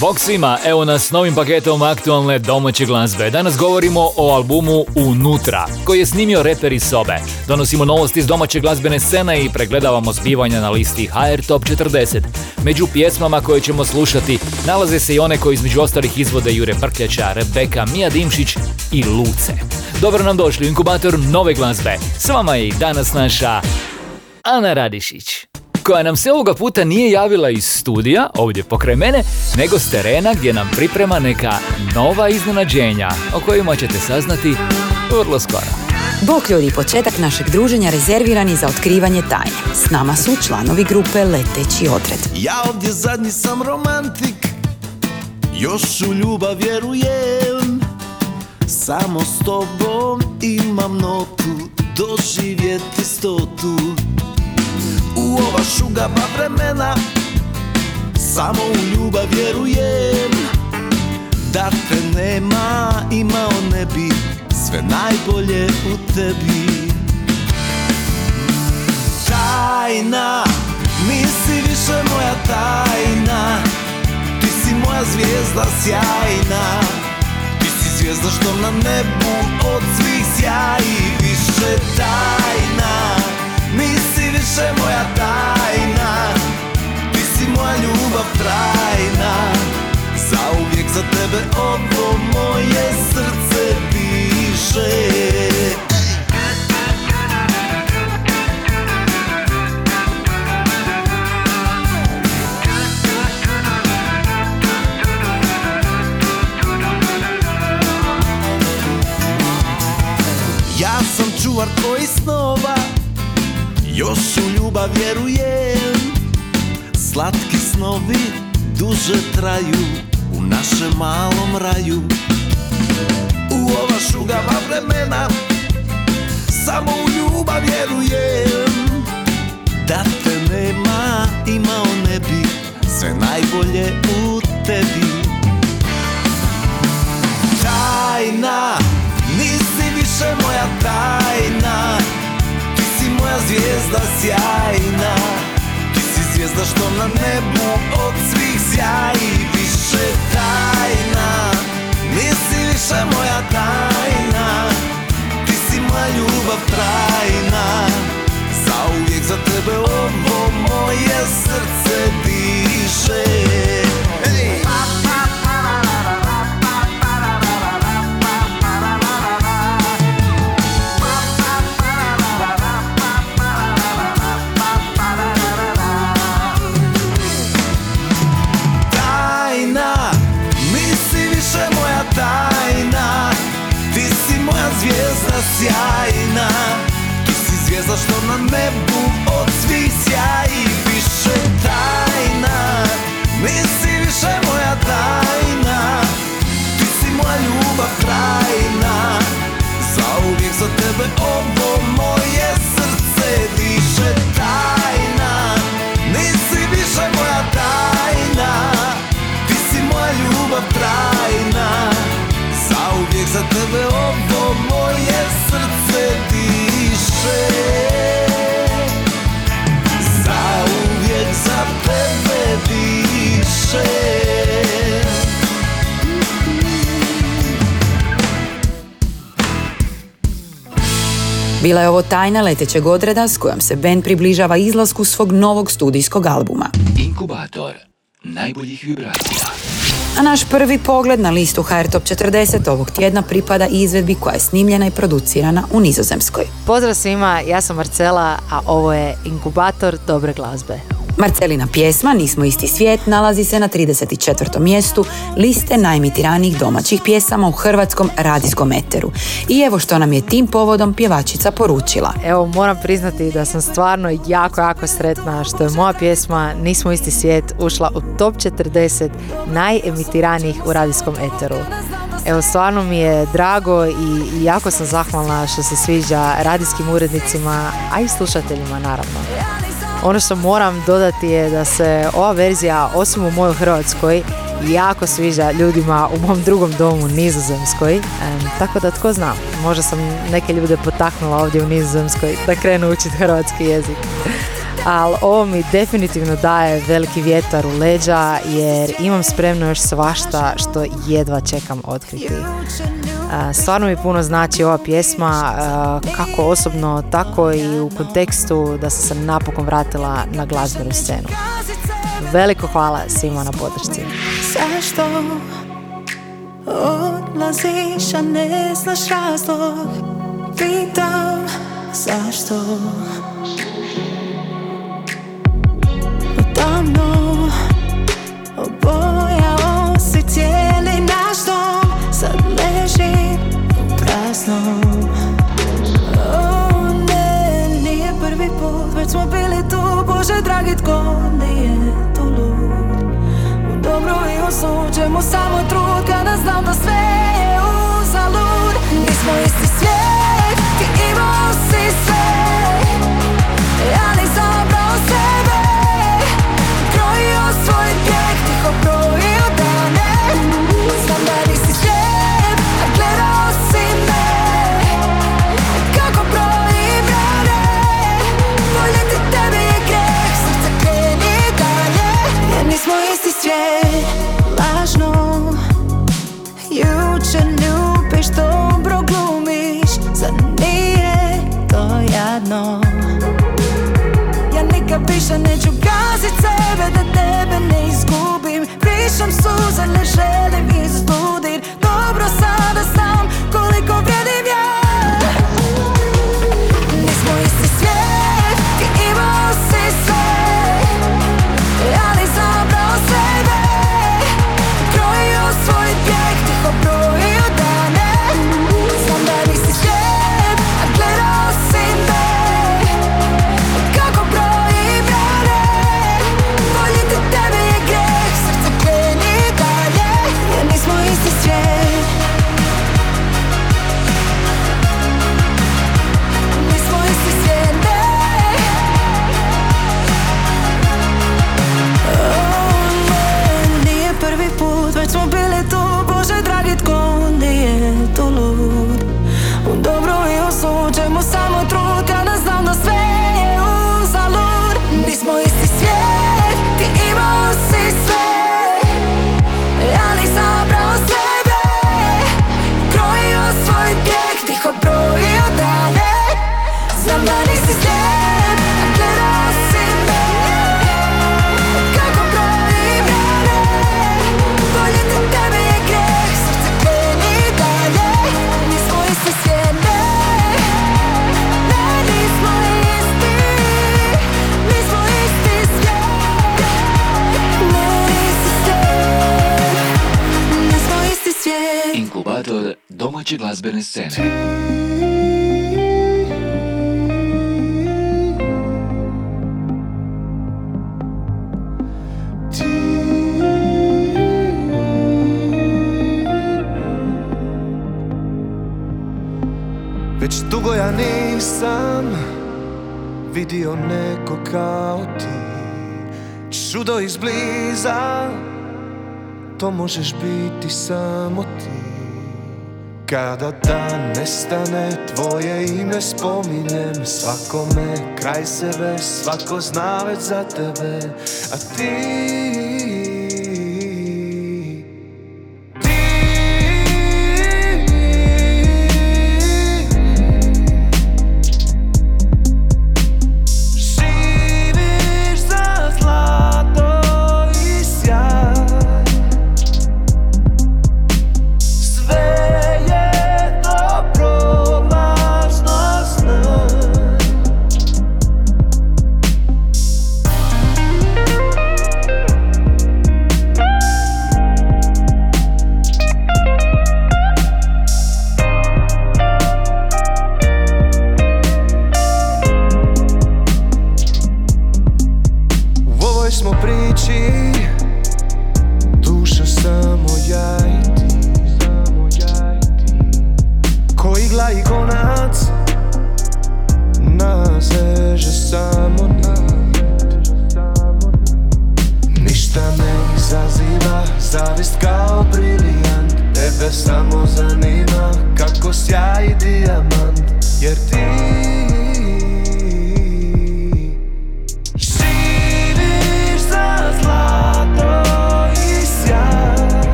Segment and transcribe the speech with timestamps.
[0.00, 3.30] Bog svima, evo nas s novim paketom aktualne domaće glazbe.
[3.30, 7.16] Danas govorimo o albumu Unutra, koji je snimio reper iz sobe.
[7.48, 12.22] Donosimo novosti iz domaće glazbene scene i pregledavamo zbivanja na listi HR Top 40.
[12.64, 17.32] Među pjesmama koje ćemo slušati nalaze se i one koje između ostalih izvode Jure Brkljača,
[17.32, 18.56] Rebeka, Mija Dimšić
[18.92, 19.52] i Luce.
[20.00, 21.96] Dobro nam došli u inkubator nove glazbe.
[22.18, 23.60] S vama je i danas naša
[24.42, 25.46] Ana Radišić
[25.88, 29.22] koja nam se ovoga puta nije javila iz studija, ovdje pokraj mene,
[29.56, 31.52] nego s terena gdje nam priprema neka
[31.94, 34.54] nova iznenađenja, o kojima ćete saznati
[35.10, 35.66] vrlo skoro.
[36.22, 39.74] Bok ljudi, početak našeg druženja rezerviran je za otkrivanje tajne.
[39.74, 42.18] S nama su članovi grupe Leteći odred.
[42.36, 44.46] Ja ovdje zadnji sam romantik,
[45.58, 47.80] još u ljubav vjerujem.
[48.66, 53.76] Samo s tobom imam notu, doživjeti stotu.
[55.28, 56.94] U ova šugaba vremena,
[58.34, 60.32] samo u ljubav vjerujem.
[61.52, 64.08] Da te nema, imao ne bi
[64.66, 66.88] sve najbolje u tebi.
[69.26, 70.44] Tajna,
[71.08, 73.58] nisi više moja tajna
[74.40, 76.80] Ti si moja zvijezda sjajna
[77.60, 79.34] Ti si zvijezda što na nebu
[79.74, 83.16] od svih sjaji Više tajna,
[83.76, 86.34] nisi više moja tajna.
[87.12, 89.34] Ti si moja ljubav trajna.
[90.30, 95.28] Zauvijek za tebe ovo moje srce diše
[110.80, 112.87] Ja sam čuvar tvojih snova
[113.98, 116.00] Još u ljubav vjerujem
[117.12, 118.18] Slatki snovi
[118.78, 119.86] duže traju
[120.38, 122.02] U našem malom raju.
[123.50, 125.28] U ova šugava vremena
[126.64, 129.04] Samo u ljubav vjerujem
[129.88, 132.48] Da te nema, imao ne bi
[132.98, 133.92] Sve najbolje
[134.22, 135.06] u tebi.
[137.62, 138.78] Tajna,
[139.38, 141.98] nisi više moja tajna
[143.28, 145.14] moja zvijezda sjajna.
[145.94, 147.68] Ti si zvijezda što na nebu
[148.06, 151.50] od svih sjaji Više tajna,
[152.14, 154.68] nisi više moja tajna.
[155.46, 157.86] Ti si moja ljubav trajna.
[158.66, 163.38] Zauvijek za tebe ovo moje srce diše
[188.28, 188.87] zvijezda što
[231.68, 236.26] Bila je ovo tajna letećeg odreda s kojom se band približava izlasku svog novog studijskog
[236.26, 236.70] albuma.
[236.98, 237.74] Inkubator
[238.24, 239.46] najboljih vibracija.
[240.18, 244.40] A naš prvi pogled na listu HR Top 40 ovog tjedna pripada izvedbi koja je
[244.40, 246.44] snimljena i producirana u Nizozemskoj.
[246.66, 250.80] Pozdrav svima, ja sam Marcela, a ovo je inkubator dobre glazbe.
[251.18, 254.58] Marcelina pjesma Nismo isti svijet nalazi se na 34.
[254.60, 255.04] mjestu
[255.36, 259.10] liste najemitiranijih domaćih pjesama u hrvatskom radijskom eteru.
[259.48, 262.12] I evo što nam je tim povodom pjevačica poručila.
[262.24, 267.10] Evo, moram priznati da sam stvarno jako, jako sretna što je moja pjesma Nismo isti
[267.10, 269.10] svijet ušla u top 40
[269.46, 271.56] najemitiranijih u radijskom eteru.
[272.26, 278.00] Evo, stvarno mi je drago i, jako sam zahvalna što se sviđa radijskim urednicima, a
[278.00, 279.20] i slušateljima naravno.
[280.02, 284.22] Ono što moram dodati je da se ova verzija, osim u mojoj Hrvatskoj,
[284.68, 287.94] jako sviđa ljudima u mom drugom domu Nizozemskoj.
[287.94, 289.98] Em, tako da tko zna, možda sam
[290.32, 293.96] neke ljude potaknula ovdje u Nizozemskoj da krenu učiti hrvatski jezik.
[294.84, 300.84] Ali ovo mi definitivno daje veliki vjetar u leđa jer imam spremno još svašta što
[301.06, 302.34] jedva čekam otkriti.
[303.52, 305.52] Stvarno mi puno znači ova pjesma,
[306.16, 311.28] kako osobno, tako i u kontekstu da sam se napokon vratila na glazbenu scenu.
[312.32, 314.00] Veliko hvala svima na podršci.
[314.52, 315.02] Zašto
[316.66, 319.88] odlaziš, a ne znaš razlog
[320.58, 321.46] Pitam
[321.92, 322.54] zašto
[334.48, 334.80] praznom
[336.34, 341.76] O ne, nije prvi put, već smo bili tu Bože dragi, tko nije
[342.14, 343.12] tu lud
[343.72, 347.02] U dobru i u suđemu samo trud Kada znam da sve
[347.40, 347.60] je
[348.00, 349.67] uzalud Nismo isti
[483.28, 484.08] domaće glazbene scene.
[500.20, 502.04] Već dugo ja nisam
[503.34, 505.26] vidio neko kao ti
[506.72, 508.30] Čudo izbliza,
[509.58, 511.44] to možeš biti samo
[513.08, 517.04] Kada dan nestane, tvoje ime spominjem.
[517.04, 521.00] Svakome kraj sebe, svako zna već za tebe.
[521.52, 522.97] A ti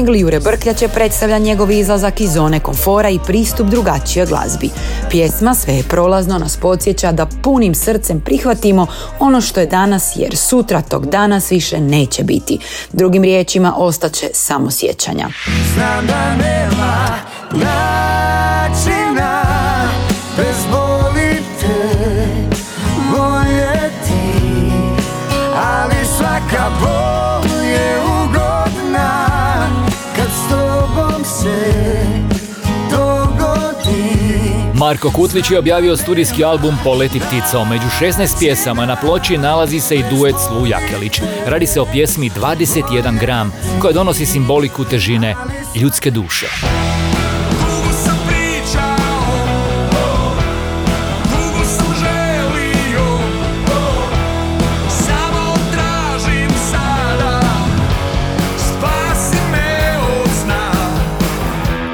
[0.00, 4.70] singl Jure Brkljače predstavlja njegov izlazak iz zone komfora i pristup drugačijoj glazbi.
[5.10, 8.86] Pjesma Sve je prolazno nas podsjeća da punim srcem prihvatimo
[9.18, 12.58] ono što je danas jer sutra tog danas više neće biti.
[12.92, 15.28] Drugim riječima ostaće samo sjećanja.
[15.74, 17.08] Znam da nema
[17.52, 19.09] načina
[34.90, 37.64] Marko Kutlić je objavio studijski album Poleti ptico.
[37.64, 41.20] Među 16 pjesama na ploči nalazi se i duet s Lu Jakelić.
[41.46, 45.36] Radi se o pjesmi 21 gram koja donosi simboliku težine
[45.74, 46.46] ljudske duše.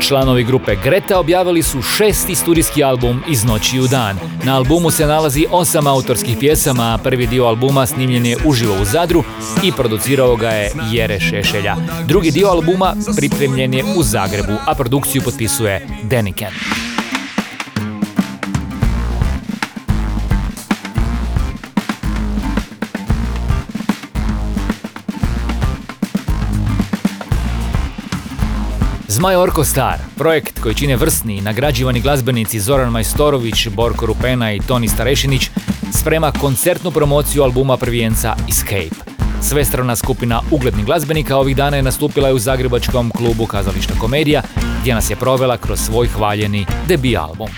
[0.08, 4.18] Članovi grupe Greta objavili su šesti studijski album iz noći u dan.
[4.44, 8.84] Na albumu se nalazi osam autorskih pjesama, a prvi dio albuma snimljen je uživo u
[8.84, 9.24] Zadru
[9.62, 11.76] i producirao ga je Jere Šešelja.
[12.04, 16.50] Drugi dio albuma pripremljen je u Zagrebu, a produkciju potpisuje Deniken.
[29.16, 34.60] Zmaj Orko Star, projekt koji čine vrsni i nagrađivani glazbenici Zoran Majstorović, Borko Rupena i
[34.60, 35.50] Toni Starešinić,
[35.92, 39.10] sprema koncertnu promociju albuma prvijenca Escape.
[39.42, 44.42] Svestrana skupina uglednih glazbenika ovih dana je nastupila u zagrebačkom klubu Kazališta komedija,
[44.80, 47.48] gdje nas je provela kroz svoj hvaljeni debi album.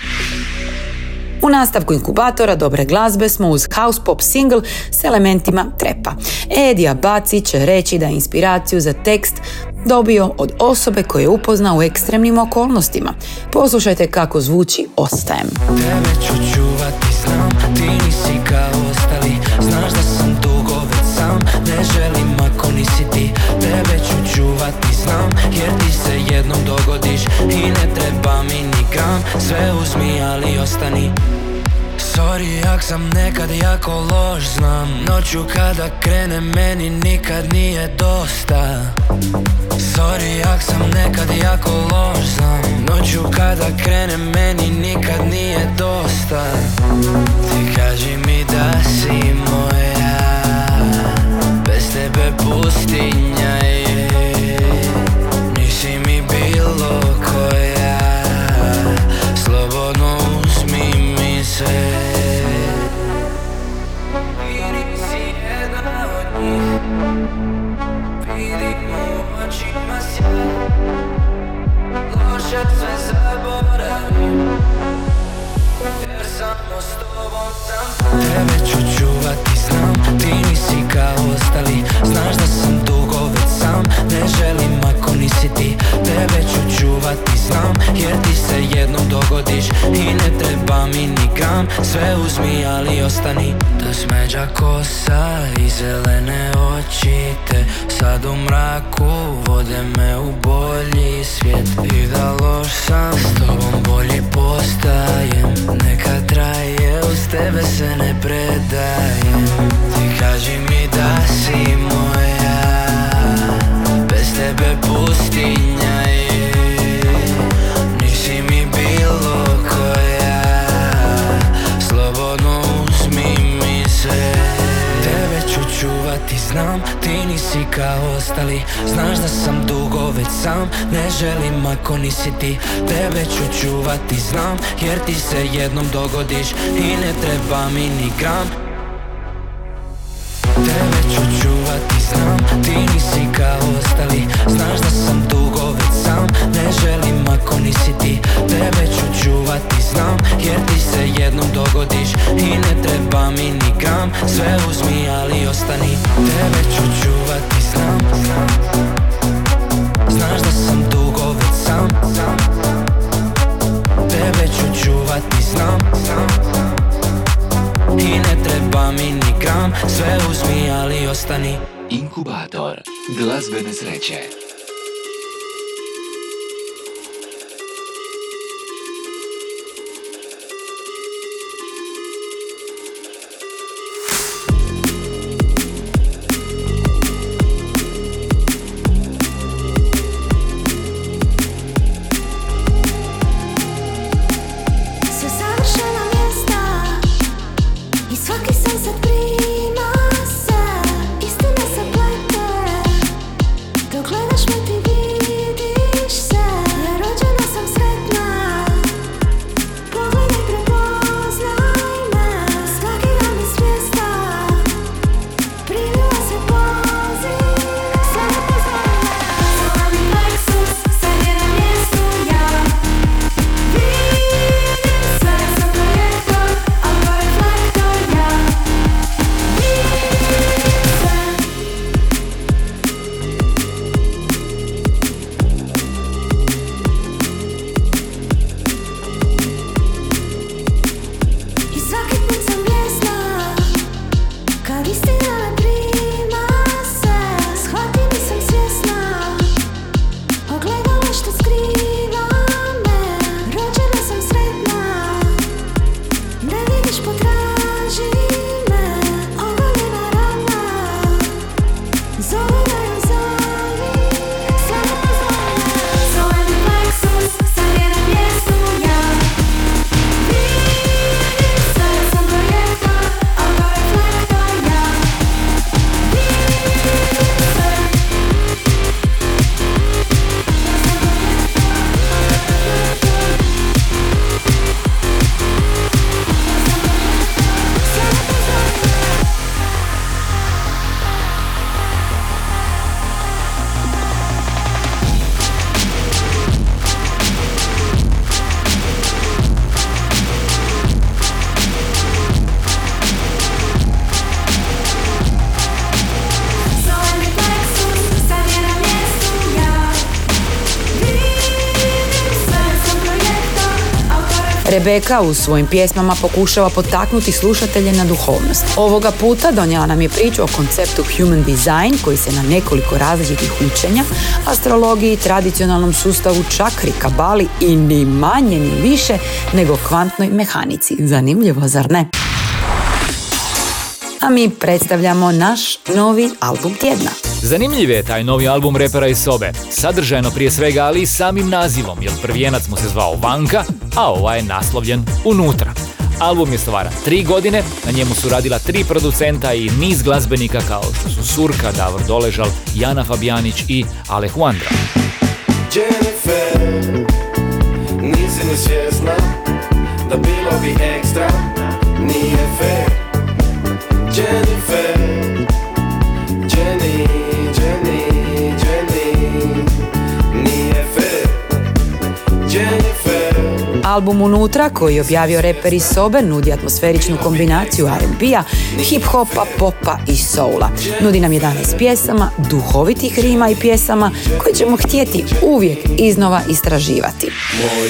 [1.41, 4.61] U nastavku inkubatora dobre glazbe smo uz house pop single
[4.91, 6.11] s elementima trepa.
[6.69, 9.41] Edija Baci će reći da je inspiraciju za tekst
[9.85, 13.13] dobio od osobe koje je upoznao u ekstremnim okolnostima.
[13.51, 15.47] Poslušajte kako zvuči Ostajem.
[15.67, 21.83] Tebe ću čuvati, znam, ti nisi kao ostali Znaš da sam dugo već sam, ne
[21.93, 23.31] želim ako nisi ti
[23.61, 27.21] Tebe ću čuvati, znam, jer ti se jednom dogodiš
[27.51, 31.11] I ne treba mi ni gram, sve uzmi ali ostani
[31.99, 34.87] Sorry jak sam nekad jako loš znam.
[35.07, 38.81] Noću kada krene meni nikad nije dosta.
[39.95, 42.61] Sorry jak sam nekad jako loš znam.
[42.89, 46.45] Noću kada krene meni nikad nije dosta.
[47.49, 50.19] Ti kaži mi da si moja.
[51.65, 54.09] Bez tebe pustinja je.
[55.57, 57.01] Nisi mi bilo
[57.31, 57.68] koja
[64.71, 66.27] nisi jedna od
[69.47, 69.99] očima
[76.01, 76.25] Jer
[78.21, 81.83] Tebe ću čuvati, znam Ti nisi kao ostali.
[82.03, 82.78] Znaš da sam
[83.79, 87.73] sam Ne želim ako nisi ti Tebe ću čuvati znam.
[87.95, 91.67] Jer ti se jednom dogodiš I ne treba mi ni gram.
[91.83, 93.53] Sve uzmi ali ostani.
[93.79, 97.65] Ta smeđa kosa i zelene oči te
[97.99, 99.11] Sad u mraku
[99.47, 101.67] vode me u bolji svijet.
[101.93, 105.77] I da loš sam s tobom bolji postajem.
[105.83, 109.45] Neka traje uz tebe se ne predajem.
[109.93, 110.78] Ti kaži mi
[127.59, 128.61] nisi kao ostali.
[128.87, 132.57] Znaš da sam dugo već sam Ne želim ako nisi ti.
[132.87, 136.47] Tebe ću čuvati znam Jer ti se jednom dogodiš
[136.77, 138.47] I ne treba mi ni gram.
[140.55, 144.27] Tebe ću čuvati znam Ti nisi kao ostali.
[144.47, 145.18] Znaš da sam
[146.55, 148.19] Ne želim ako nisi ti.
[148.49, 152.09] Tebe ću čuvati znam Jer ti se jednom dogodiš.
[152.37, 155.97] I ne treba mi ni gram Sve uzmi ali ostani.
[156.15, 157.99] Tebe ću čuvati znam
[160.09, 161.87] Znaš da sam dugo već sam.
[164.09, 165.79] Tebe ću čuvati znam.
[167.99, 171.57] I ne treba mi ni gram Sve uzmi ali ostani.
[171.89, 172.81] Inkubator
[173.19, 174.48] glazbene sreće.
[198.89, 199.58] Svaki sunset
[314.79, 318.65] Rebeka u svojim pjesmama pokušava potaknuti slušatelje na duhovnost.
[318.77, 323.51] Ovoga puta donijela nam je priču o konceptu human design koji se na nekoliko različitih
[323.65, 324.03] učenja,
[324.45, 329.17] astrologiji, tradicionalnom sustavu čakri, kabali i ni manje ni više
[329.53, 330.95] nego kvantnoj mehanici.
[330.99, 332.28] Zanimljivo, zar ne?
[334.21, 337.09] A mi predstavljamo naš novi album tjedna.
[337.41, 339.51] Zanimljiv je taj novi album repera iz sobe.
[339.71, 343.63] Sadržajno prije svega, ali i samim nazivom, jer prvijenac mu se zvao Vanka,
[343.95, 345.73] a ovaj je naslovljen Unutra.
[346.19, 350.83] Album je stvaran tri godine, na njemu su radila tri producenta i niz glazbenika kao
[350.99, 354.69] što su Surka, Davor Doležal, Jana Fabijanić i Alejandra.
[355.75, 357.07] Jennifer,
[358.01, 359.15] nisi ni svjesna
[360.09, 361.29] Da bilo bi ekstra,
[361.99, 362.98] nije fair
[364.19, 364.99] Jennifer,
[366.29, 367.07] Jenny,
[367.55, 368.01] Jenny,
[368.59, 369.63] Jenny.
[370.33, 371.27] Nije fair.
[372.51, 373.35] Jennifer.
[373.83, 378.43] Album Unutra, koji je objavio reper iz sobe, nudi atmosferičnu kombinaciju R&B-a,
[378.77, 380.69] hip-hopa, popa i soula.
[381.01, 384.11] Nudi nam 11 pjesama, duhovitih rima i pjesama
[384.43, 387.31] koje ćemo htjeti uvijek iznova istraživati.
[387.61, 387.89] Moj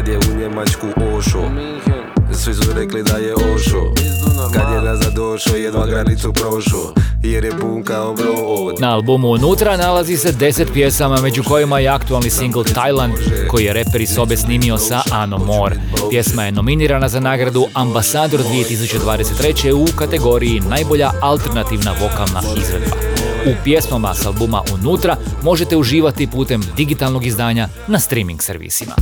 [0.00, 0.86] Kad je u Njemačku
[1.16, 1.42] ošo
[2.32, 3.94] Svi su rekli da je ošo
[4.52, 9.76] Kad je nazad došo, jedva granicu prošo Jer je pun kao brod Na albumu Unutra
[9.76, 13.14] nalazi se 10 pjesama, među kojima je aktualni single Thailand,
[13.48, 15.76] koji je reper iz sobe snimio sa Ano Moore.
[16.10, 19.72] Pjesma je nominirana za nagradu Ambasador 2023.
[19.72, 22.96] u kategoriji Najbolja alternativna vokalna izvedba.
[23.46, 28.94] U pjesmama s albuma Unutra možete uživati putem digitalnog izdanja na streaming servisima.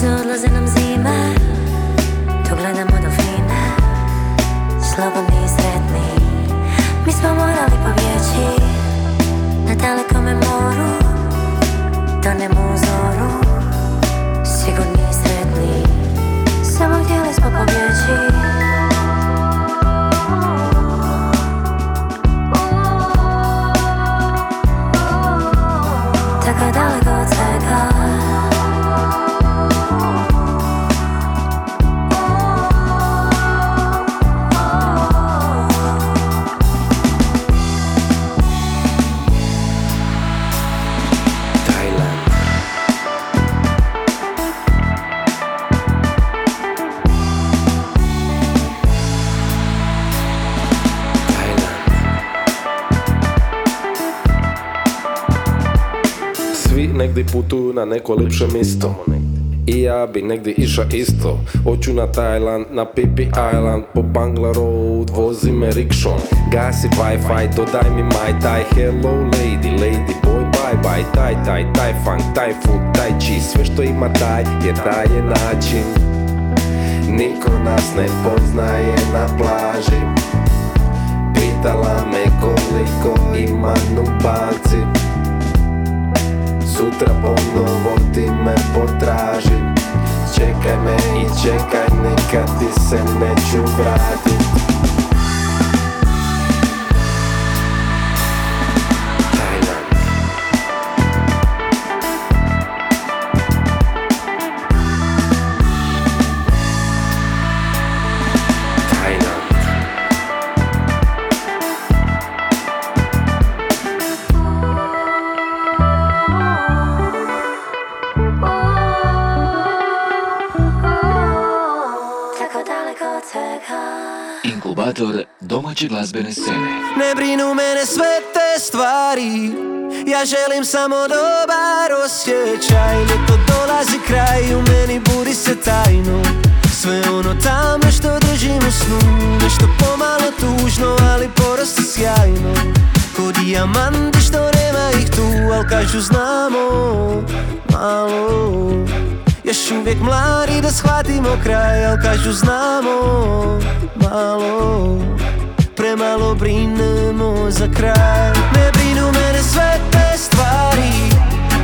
[0.00, 0.77] zonas and I'm
[57.78, 59.04] na neko lipše misto
[59.66, 61.38] I ja bi negdje iša isto.
[61.64, 66.18] Hoću na Tajland, na Pipi Island Po Bangla Road, vozi me rikšom.
[66.52, 71.04] Gasi Wi-Fi, dodaj mi my taj Hello lady, lady boy, bye bye.
[71.14, 75.22] Taj, taj, taj funk, taj food, taj chi Sve što ima taj, jer taj je
[75.22, 75.84] način.
[77.08, 80.00] Niko nas ne poznaje na plaži.
[81.34, 85.07] Pitala me koliko ima nubanci
[86.78, 89.58] Sutra ponovo ti me potraži
[90.34, 94.67] Čekaj me i čekaj nikad ti se neću vratit
[125.88, 126.70] glazbene scene.
[126.96, 129.52] Ne brinu mene sve te stvari
[130.06, 133.00] Ja želim samo dobar osjećaj.
[133.00, 136.22] Ljeto dolazi kraj u meni budi se tajno.
[136.80, 138.98] Sve ono tamo što držim u snu
[139.42, 142.54] Nešto pomalo tužno ali porosti sjajno.
[143.16, 146.68] Ko dijamanti što nema ih tu Al kažu znamo
[147.72, 148.28] malo.
[149.44, 153.00] Još uvijek mladi da shvatimo kraj Al kažu znamo
[153.96, 154.98] malo
[155.78, 158.30] Premalo brinemo za kraj.
[158.54, 160.92] Ne brinu mene sve te stvari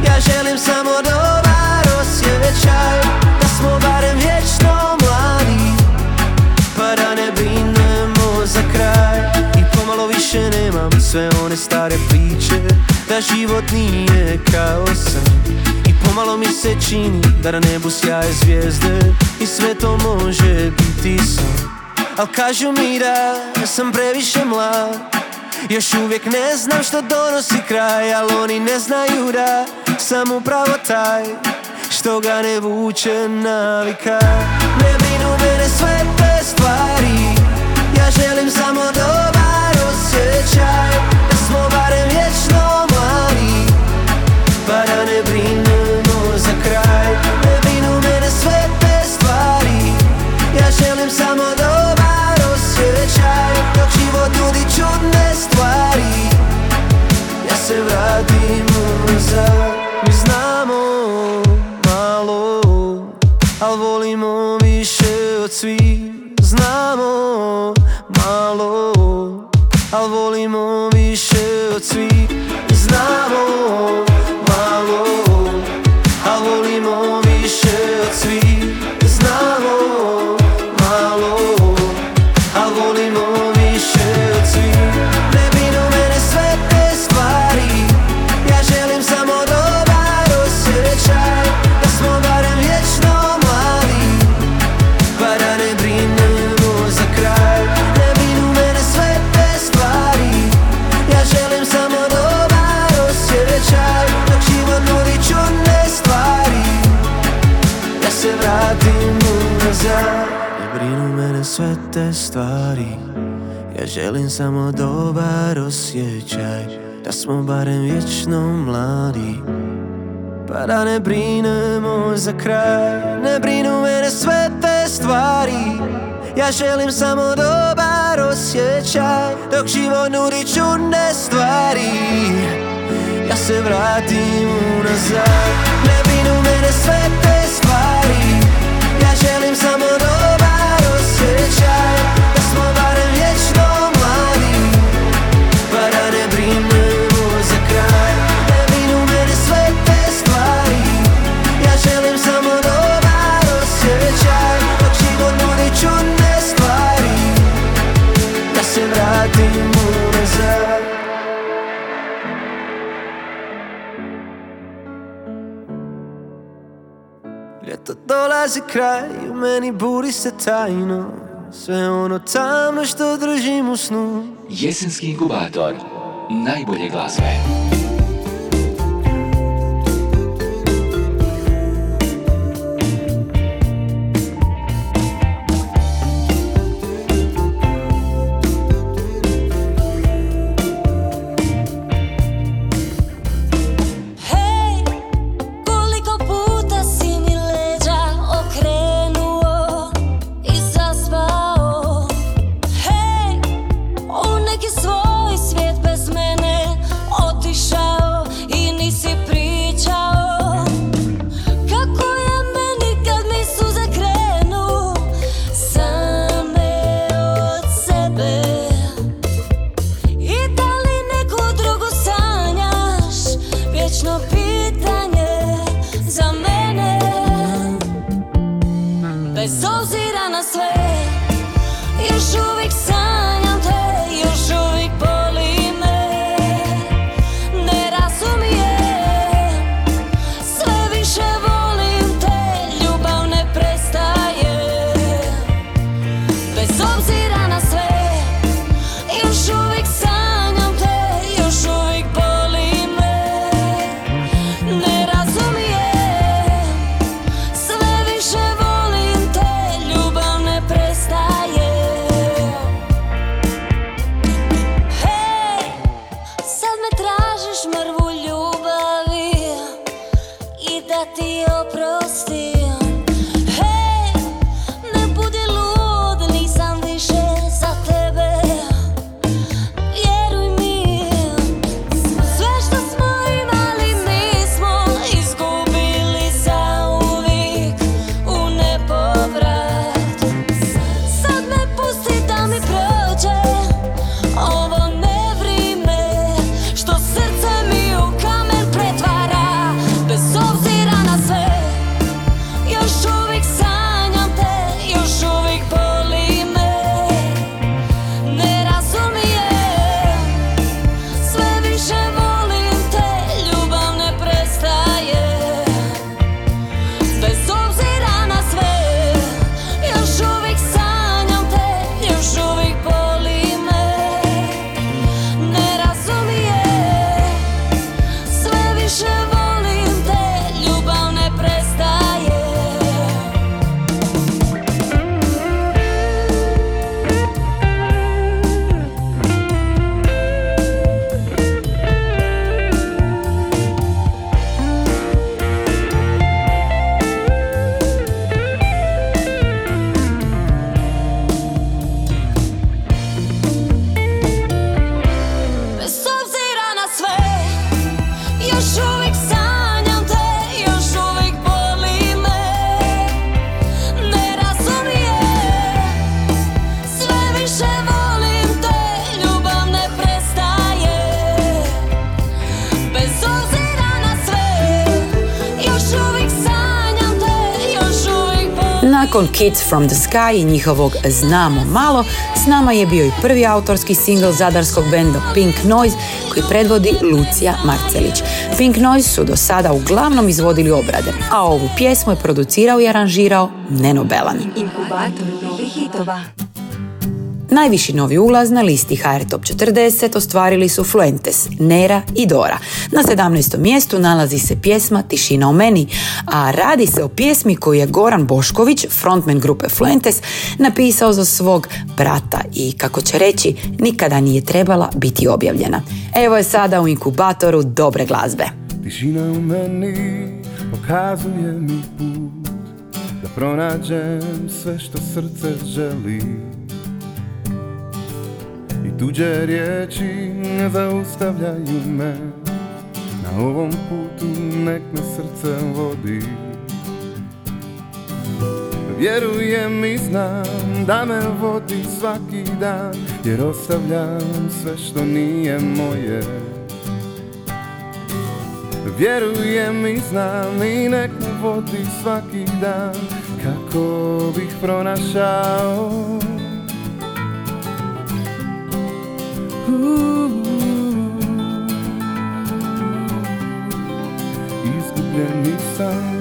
[0.07, 3.01] Ja želim samo dobar osjećaj
[3.41, 5.83] Da smo barem vječno mladi
[6.77, 9.19] Pa da ne brinemo za kraj.
[9.61, 12.61] I pomalo više nemam sve one stare priče
[13.09, 15.55] Da život nije kao san
[15.87, 21.19] I pomalo mi se čini da na nebu sjaje zvijezde I sve to može biti
[21.19, 21.84] san
[22.17, 24.99] Al kažu mi da sam previše mlad.
[25.69, 29.67] Još uvijek ne znam što donosi kraj Al oni ne znaju da
[29.99, 31.25] sam upravo taj
[31.91, 34.19] Što ga ne vuče navika.
[34.81, 37.35] Ne brinu mene sve te stvari
[37.97, 38.81] Ja želim samo
[117.25, 119.35] smo barem vječno mladi
[120.49, 123.23] Pa da ne brinemo za kraj.
[123.23, 125.65] Ne brinu mene sve te stvari
[126.37, 129.35] Ja želim samo dobar osjećaj.
[129.51, 131.91] Dok život nudi čudne stvari
[133.29, 134.49] Ja se vratim
[134.81, 135.55] unazad.
[135.87, 138.24] Ne brinu mene sve te stvari
[168.45, 171.11] dolazi kraj U meni buri se tajno.
[171.53, 174.27] Sve ono tamno što držim u snu.
[174.51, 175.75] Jesenski inkubator.
[176.31, 177.25] Najbolje glazbe
[229.45, 230.73] bez obzira na sve
[232.11, 232.94] Još uvijek se
[379.15, 382.05] Nakon Kids from the Sky i njihovog Znamo malo,
[382.45, 385.97] s nama je bio i prvi autorski singl zadarskog benda Pink Noise
[386.33, 388.23] koji predvodi Lucija Marcelić.
[388.59, 393.51] Pink Noise su do sada uglavnom izvodili obrade, a ovu pjesmu je producirao i aranžirao
[393.71, 394.39] Neno Belan.
[394.57, 396.21] Inkubator novih hitova.
[397.55, 402.59] Najviši novi ulaz na listi HR Top 40 ostvarili su Fluentes, Nera i Dora.
[402.93, 403.59] Na 17.
[403.59, 405.87] mjestu nalazi se pjesma Tišina u meni,
[406.27, 410.23] a radi se o pjesmi koju je Goran Bošković, frontman grupe Fluentes,
[410.59, 415.83] napisao za svog brata i, kako će reći, nikada nije trebala biti objavljena.
[416.25, 418.45] Evo je sada u inkubatoru dobre glazbe.
[418.85, 420.29] Tišina u meni
[420.71, 422.53] pokazuje mi put
[423.23, 426.21] Da pronađem sve što srce želi
[428.99, 432.17] tuđe riječi ne zaustavljaju me.
[433.23, 434.27] Na ovom putu
[434.65, 436.23] nek me srce vodi.
[438.99, 440.45] Vjerujem i znam
[440.87, 446.23] da me vodi svaki dan Jer ostavljam sve što nije moje.
[448.99, 452.95] Vjerujem i znam i nek me vodi svaki dan
[453.43, 456.24] Kako bih pronašao
[464.79, 466.14] Izgubljeni sam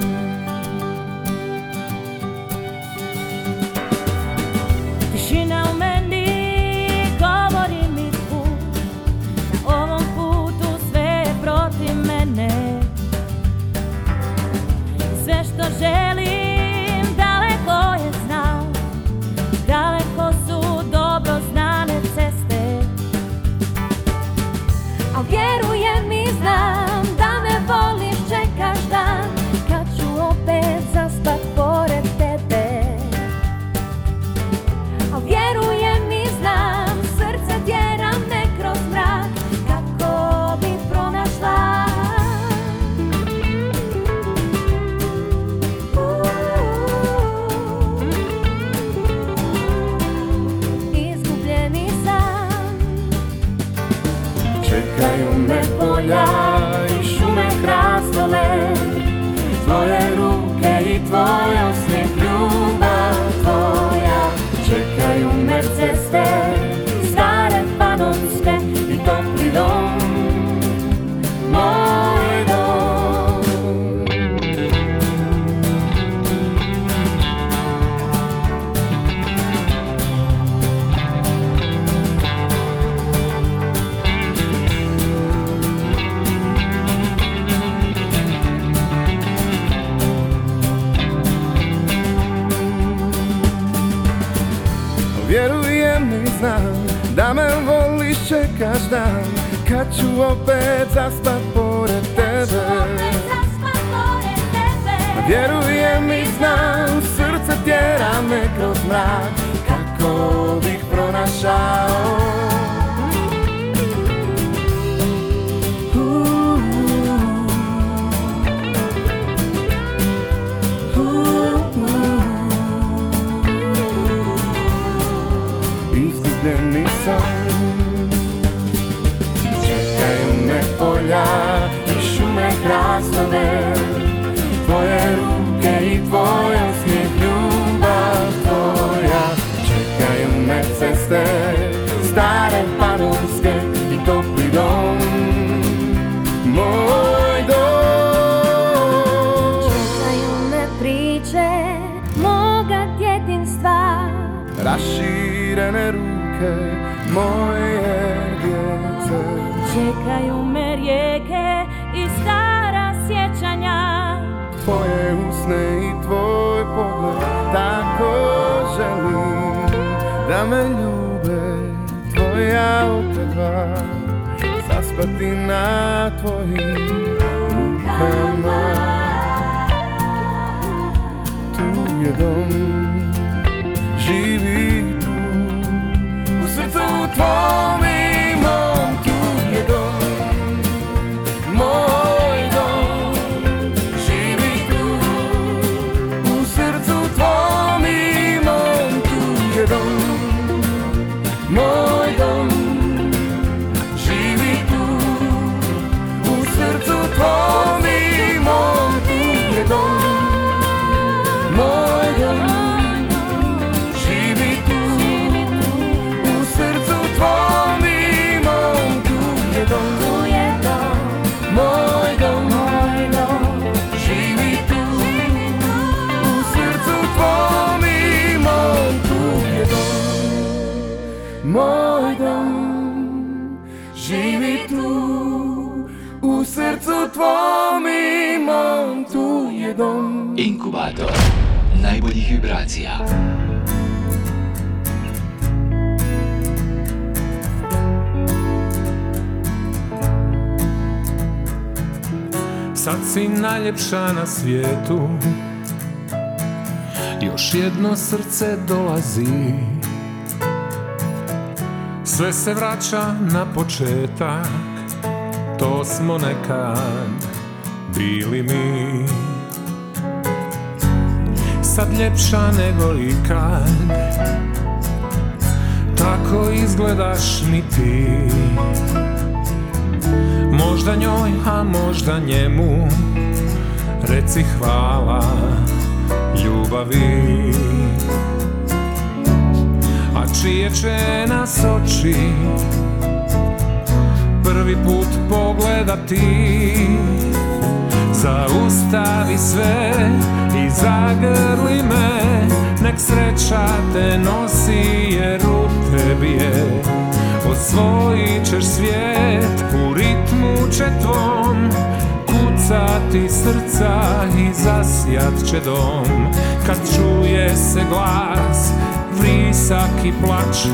[100.13, 101.42] Kad ću opet zaspat pored
[160.75, 161.65] rijeke
[161.95, 164.17] i stara sjećanja.
[164.63, 167.21] Tvoje usne i tvoj pogled
[167.53, 168.13] Tako
[168.77, 169.53] želim
[170.27, 171.73] da me ljube.
[172.15, 173.75] Tvoja okrva
[174.67, 176.82] Zaspati na tvojim
[237.23, 237.85] tvom
[238.35, 240.35] imam tu je dom.
[240.37, 241.11] Inkubator
[241.83, 242.91] najboljih vibracija.
[252.75, 255.09] Sad si najljepša na svijetu.
[257.21, 259.53] Još jedno srce dolazi.
[262.03, 264.72] Sve se vraća na početak
[265.63, 267.09] To smo nekad
[267.97, 269.05] bili mi.
[271.61, 273.69] Sad ljepša nego ikad.
[275.97, 278.07] Tako izgledaš mi ti.
[280.51, 282.87] Možda njoj, a možda njemu.
[284.07, 285.23] Reci hvala
[286.43, 287.53] ljubavi.
[290.15, 292.15] A čije će nas oči
[294.63, 296.21] Prvi put pogledati.
[298.13, 299.91] Zaustavi sve
[300.65, 302.47] i zagrli me.
[302.83, 306.81] Nek sreća te nosi jer u tebi je.
[307.51, 311.69] Osvojit ćeš svijet u ritmu će tvom
[312.27, 314.01] Kucati srca
[314.37, 316.27] i zasjat će dom.
[316.65, 318.71] Kad čuje se glas,
[319.19, 320.67] vrisak i plać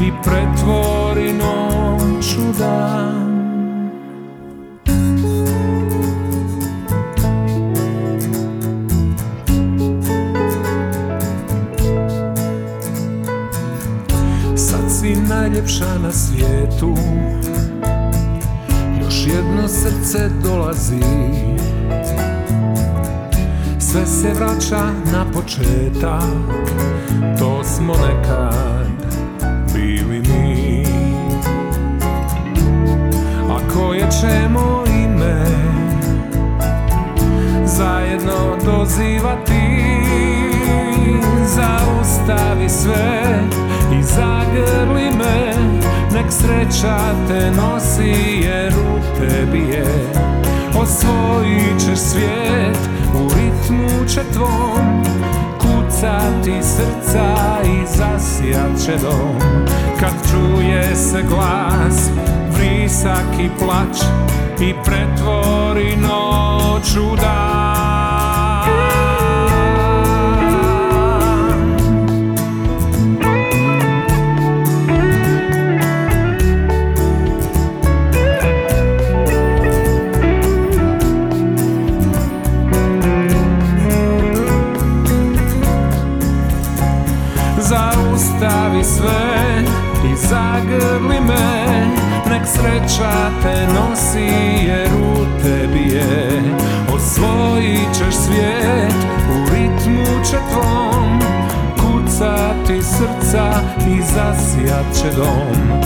[0.00, 3.34] I pretvori noć u dan.
[14.56, 16.94] Sad si najljepša na svijetu.
[19.00, 21.00] Još jedno srce dolazi.
[23.78, 26.24] Sve se vraća na početak.
[27.38, 28.73] To smo nekad
[34.10, 35.44] ćemo ime
[37.64, 39.94] Zajedno dozivati.
[41.44, 43.22] Zaustavi sve
[43.98, 45.54] i zagrli me
[46.14, 46.98] Nek sreća
[47.28, 49.86] te nosi jer u tebi je.
[50.76, 52.78] Osvojit ćeš svijet
[53.14, 55.04] u ritmu će tvom
[56.14, 59.38] Kucati srca i zasijat će dom.
[60.00, 62.10] Kad čuje se glas,
[62.50, 64.02] vrisak i plać
[64.60, 68.13] I pretvori noć u dan
[92.54, 96.42] sreća te nosi jer u tebi je
[96.94, 98.94] Osvojit ćeš svijet
[99.30, 101.20] u ritmu će tvom
[101.76, 105.84] Kucati srca i zasijat će dom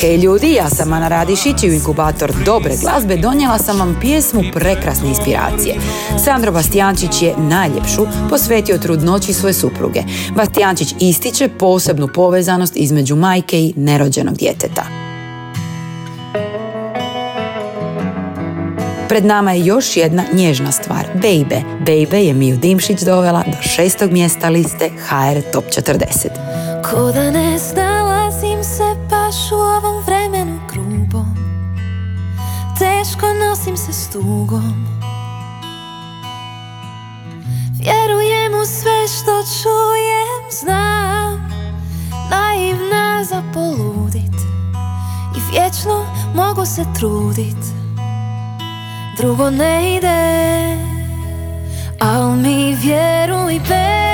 [0.00, 4.42] Hej ljudi, ja sam Ana Radišić i u inkubator dobre glazbe donijela sam vam pjesmu
[4.52, 5.76] prekrasne inspiracije.
[6.24, 10.02] Sandro Bastijančić je najljepšu posvetio trudnoći svoje supruge.
[10.36, 15.05] Bastijančić ističe posebnu povezanost između majke i nerođenog djeteta.
[19.08, 21.62] Pred nama je još jedna nježna stvar, Baby.
[21.80, 26.28] Baby je Miju Dimšić dovela do šestog mjesta liste HR Top 40.
[26.90, 31.36] Ko da ne snalazim se baš u ovom vremenu grubom
[32.78, 34.86] Teško nosim se s tugom
[37.80, 41.50] Vjerujem u sve što čujem, znam
[42.30, 44.36] Naivna za poludit
[45.36, 47.75] I vječno mogu se trudit
[49.18, 50.76] Drugo ne ide
[51.98, 54.05] Al mi vjeruj baby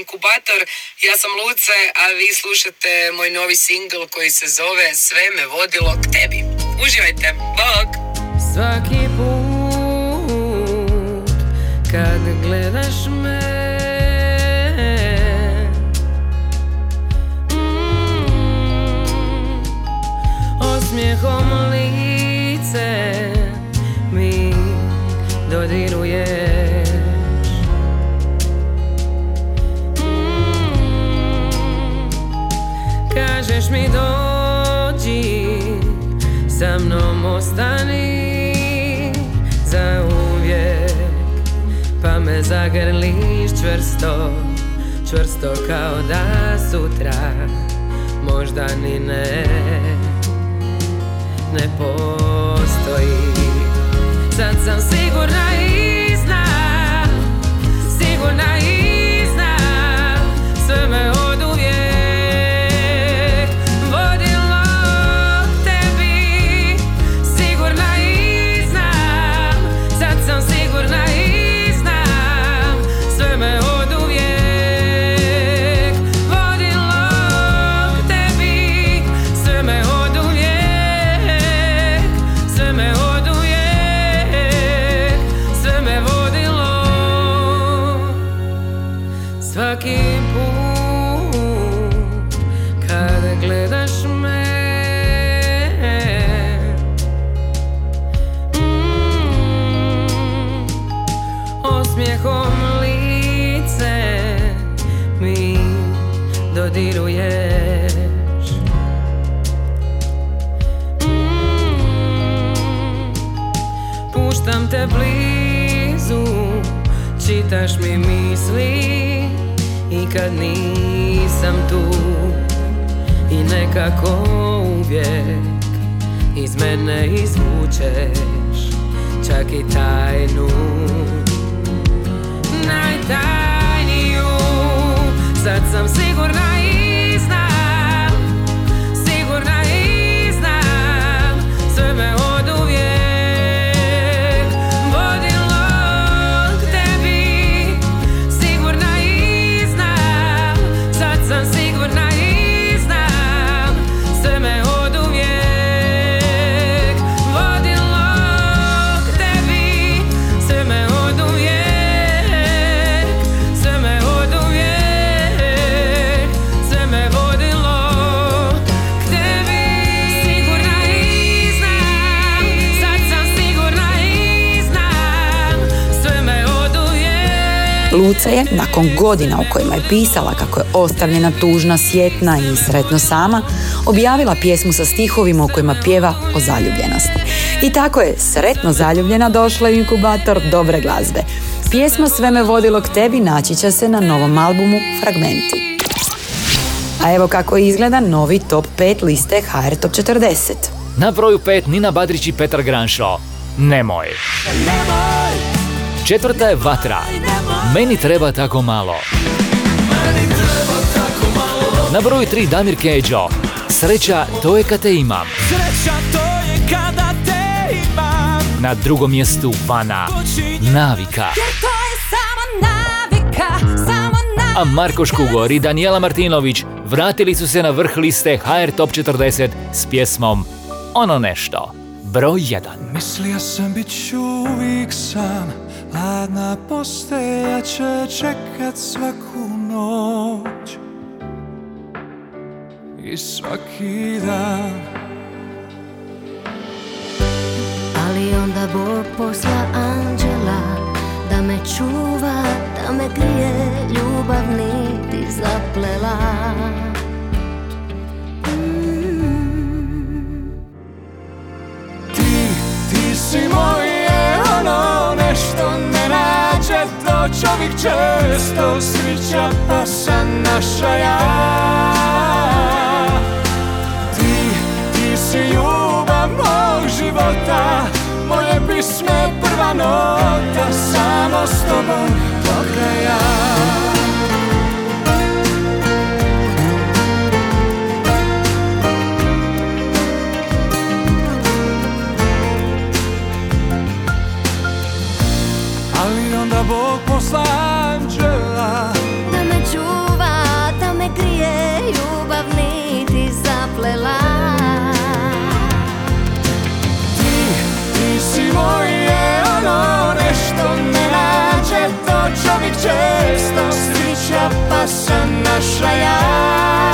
[0.00, 0.60] Inkubator.
[1.06, 5.92] Ja sam Luce, a vi slušate moj novi singl koji se zove Sve me vodilo
[6.02, 6.40] k tebi.
[6.84, 7.28] Uživajte.
[7.58, 7.88] Bog!
[8.52, 9.29] Svaki put
[37.40, 38.54] ostani
[39.66, 40.92] za uvijek
[42.02, 44.30] Pa me zagrliš čvrsto,
[45.10, 47.32] čvrsto kao da sutra
[48.22, 49.44] Možda ni ne,
[51.52, 53.16] ne postoji.
[54.36, 55.99] Sad sam sigurna i
[106.70, 107.92] dodiruješ
[111.00, 113.12] Mm,
[114.12, 116.24] Puštam te blizu,
[117.26, 118.80] čitaš mi misli
[119.90, 121.80] i kad nisam tu
[123.30, 124.24] i nekako
[124.80, 125.38] uvijek
[126.36, 128.18] iz mene izvučeš
[129.26, 130.48] čak i tajnu.
[132.66, 134.28] Najtajniju
[135.44, 136.59] sad sam sigurna
[178.10, 182.98] Luca je, nakon godina u kojima je pisala kako je ostavljena tužna, sjetna i sretno
[182.98, 183.42] sama,
[183.86, 187.20] objavila pjesmu sa stihovima u kojima pjeva o zaljubljenosti.
[187.62, 191.20] I tako je sretno zaljubljena došla u inkubator dobre glazbe.
[191.70, 195.78] Pjesma Sve me vodilo k tebi naći će se na novom albumu Fragmenti.
[197.04, 200.52] A evo kako izgleda novi top 5 liste HR Top 40.
[200.96, 203.18] Na broju 5 Nina Badrić i Petar Granšo.
[203.58, 204.06] Nemoj.
[206.04, 207.00] Četvrta je Vatra.
[207.74, 208.94] Meni treba tako malo.
[211.92, 213.28] Na broju 3 Damir Keđo.
[213.68, 215.26] Sreća, to je kad te imam.
[215.48, 220.06] Sreća to je kada te imam Na drugom mjestu Vana.
[220.74, 221.26] Navika.
[224.56, 229.48] A Marko Škugor i Danijela Martinović vratili su se na vrh liste HR Top 40
[229.72, 230.44] s pjesmom
[230.94, 231.72] Ono nešto.
[232.02, 232.60] Broj 1.
[232.92, 235.52] Mislio sam bit ću uvijek sam
[235.92, 240.76] Hladna posteja će čekat svaku noć.
[243.04, 245.00] I svaki dan.
[248.06, 250.60] Ali onda Bog posla anđela
[251.30, 252.42] Da me čuva,
[252.76, 253.52] da me grije
[253.88, 256.16] Ljubav niti zaplela?
[262.14, 262.48] Ti,
[262.90, 263.89] ti si ono
[265.30, 271.18] nešto ne nađe To čovjek često srića pa sam naša ja.
[274.16, 274.50] Ti,
[274.92, 277.86] ti si ljubav mog života
[278.28, 282.08] Moje pisme prva nota Samo s tobom
[282.44, 282.80] do
[296.60, 297.44] Onda Bog posla
[297.92, 298.92] anđela
[299.32, 300.44] Da me čuva,
[300.80, 304.18] da me grije Ljubav niti zaplela.
[307.16, 307.54] Ti,
[307.94, 311.94] ti si moje ono nešto ne nađe.
[312.06, 316.89] To čovjek često srića pa sam naša ja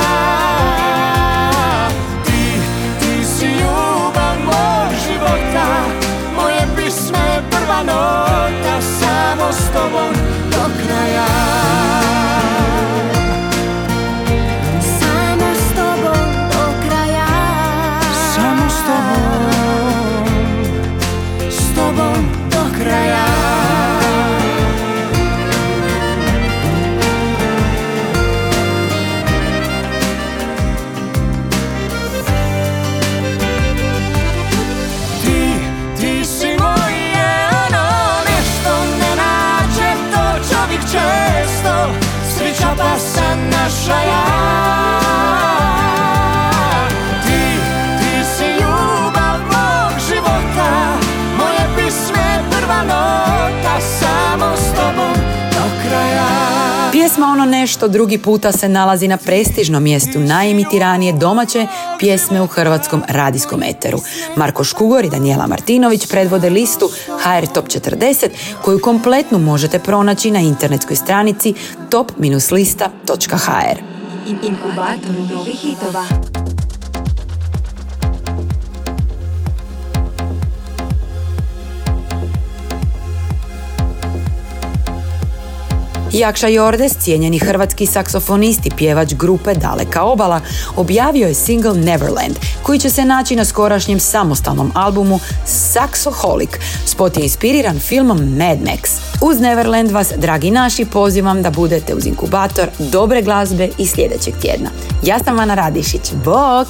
[57.07, 61.67] Pjesma Ono nešto drugi puta se nalazi na prestižnom mjestu najimitiranije domaće
[61.99, 63.99] pjesme u hrvatskom radijskom eteru.
[64.35, 68.29] Marko Škugor i Daniela Martinović predvode listu HR Top 40
[68.61, 71.53] koju kompletnu možete pronaći na internetskoj stranici
[71.89, 73.77] top-lista.hr.
[74.43, 76.03] Inkubator novih hitova.
[86.13, 90.41] Jakša Jordes, cijenjeni hrvatski saksofonist i pjevač grupe Daleka obala,
[90.75, 96.49] objavio je single Neverland, koji će se naći na skorašnjem samostalnom albumu Saxoholic.
[96.85, 98.89] Spot je inspiriran filmom Mad Max.
[99.21, 104.69] Uz Neverland vas, dragi naši, pozivam da budete uz inkubator dobre glazbe i sljedećeg tjedna.
[105.03, 106.11] Ja sam Ana Radišić.
[106.25, 106.67] Bok!